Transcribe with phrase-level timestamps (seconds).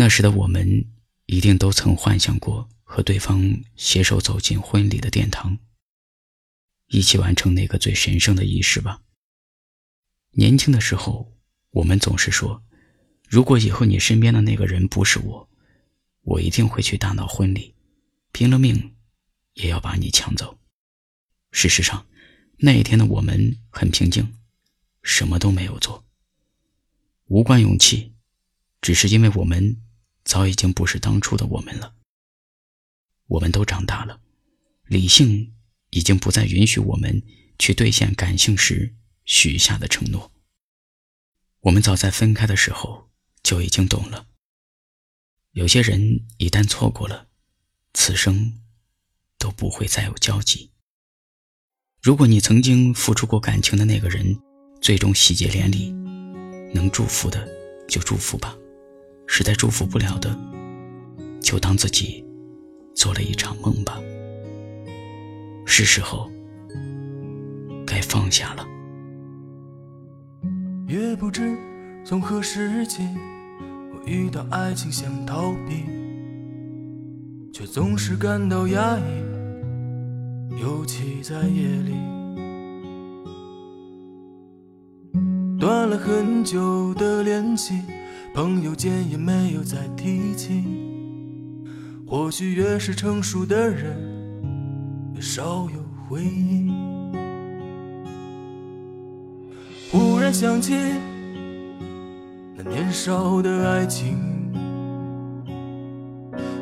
[0.00, 0.86] 那时的我们
[1.26, 5.58] 一定都曾幻想过和对方携手走进婚礼的殿堂，
[6.86, 9.02] 一起完成那个最神圣的仪式吧。
[10.30, 11.36] 年轻的时候，
[11.72, 12.64] 我们总是说，
[13.28, 15.50] 如果以后你身边的那个人不是我，
[16.22, 17.74] 我一定会去大闹婚礼，
[18.32, 18.94] 拼了命
[19.52, 20.58] 也要把你抢走。
[21.52, 22.06] 事实上，
[22.56, 24.34] 那一天的我们很平静，
[25.02, 26.06] 什么都没有做，
[27.26, 28.14] 无关勇气，
[28.80, 29.76] 只是因为我们。
[30.30, 31.96] 早已经不是当初的我们了。
[33.26, 34.20] 我们都长大了，
[34.86, 35.56] 理性
[35.90, 37.20] 已经不再允许我们
[37.58, 40.30] 去兑现感性时许下的承诺。
[41.62, 43.10] 我们早在分开的时候
[43.42, 44.28] 就已经懂了，
[45.50, 47.26] 有些人一旦错过了，
[47.92, 48.60] 此生
[49.36, 50.70] 都不会再有交集。
[52.00, 54.40] 如果你曾经付出过感情的那个人，
[54.80, 55.90] 最终喜结连理，
[56.72, 57.48] 能祝福的
[57.88, 58.56] 就祝福吧。
[59.32, 60.36] 实在祝福不了的，
[61.40, 62.24] 就当自己
[62.96, 63.96] 做了一场梦吧。
[65.64, 66.28] 是时候
[67.86, 68.66] 该放下了。
[70.88, 71.56] 也不知
[72.04, 73.06] 从何时起，
[73.94, 75.84] 我遇到爱情想逃避，
[77.52, 81.94] 却总是感到压抑，尤其在夜里。
[85.56, 87.80] 断了很久的联系。
[88.32, 90.64] 朋友间也没有再提起，
[92.06, 93.96] 或许越是成熟的人，
[95.14, 96.72] 越少有回忆。
[99.90, 100.74] 忽然想起
[102.56, 104.16] 那年少的爱情，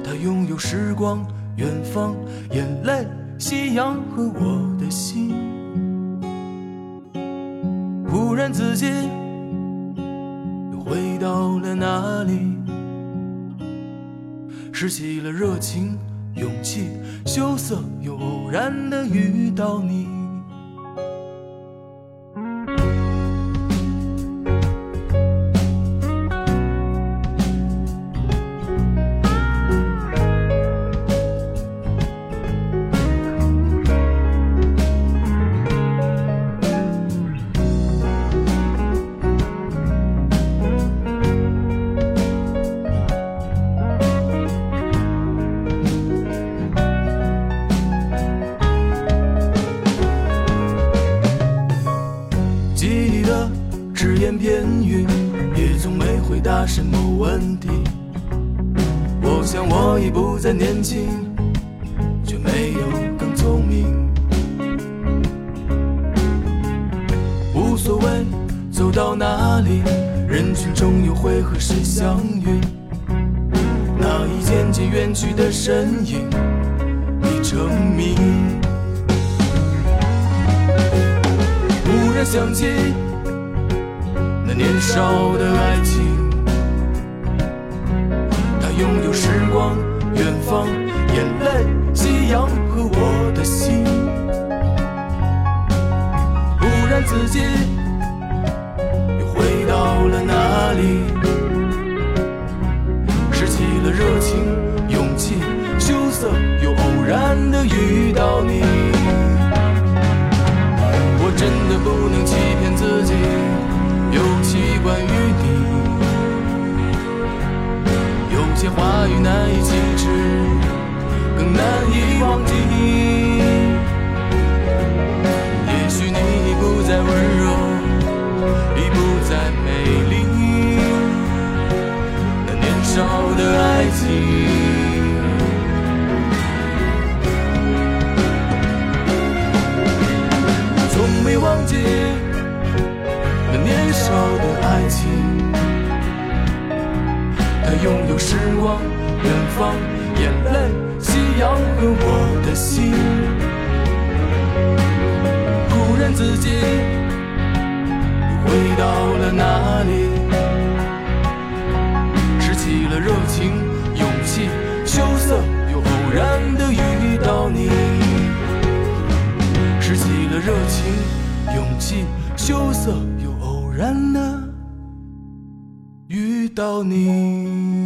[0.02, 1.22] 它拥有时光、
[1.58, 2.16] 远方、
[2.50, 3.06] 眼泪、
[3.38, 5.34] 夕阳和我的心。
[8.08, 8.86] 忽然自己。
[10.88, 12.56] 回到了哪里？
[14.72, 15.98] 拾起了热情、
[16.34, 16.88] 勇气，
[17.26, 20.17] 羞涩又偶然的遇到你。
[56.68, 57.68] 什么问题。
[59.22, 61.08] 我想我已不再年轻，
[62.22, 62.80] 却没有
[63.18, 64.06] 更聪明。
[67.54, 68.04] 无所谓
[68.70, 69.82] 走到哪里，
[70.28, 72.60] 人群中又会和谁相遇？
[73.98, 76.28] 那一渐渐远去的身影
[77.22, 77.58] 已成
[77.96, 78.14] 谜。
[81.86, 82.66] 忽然想起
[84.46, 84.52] 那。
[84.58, 86.02] 年少的爱情，
[97.02, 97.40] 自己
[99.20, 101.04] 又回到了哪里？
[103.32, 104.36] 拾起了热情、
[104.88, 105.34] 勇气，
[105.78, 106.28] 羞涩
[106.62, 108.62] 又偶然的遇到你。
[111.20, 113.14] 我真的不能欺骗自己。
[114.10, 115.06] 尤其关于
[115.38, 115.44] 你，
[118.34, 120.08] 有些话语难以启齿，
[121.36, 123.07] 更难以忘记。
[144.62, 145.08] 爱情，
[147.64, 148.80] 它拥有时光、
[149.22, 149.74] 远方、
[150.20, 152.92] 眼泪、夕阳和我的心。
[155.68, 156.50] 忽然自己
[158.44, 158.46] 回
[158.76, 158.84] 到
[159.16, 159.90] 了哪里？
[162.40, 163.52] 拾起了热情、
[163.94, 164.48] 勇气，
[164.84, 165.38] 羞涩
[165.70, 165.84] 又偶
[166.14, 167.70] 然的遇到你。
[169.80, 170.92] 拾起了热情、
[171.54, 172.04] 勇气，
[172.36, 173.58] 羞涩又偶。
[173.78, 174.47] 然的
[176.58, 177.77] 到你。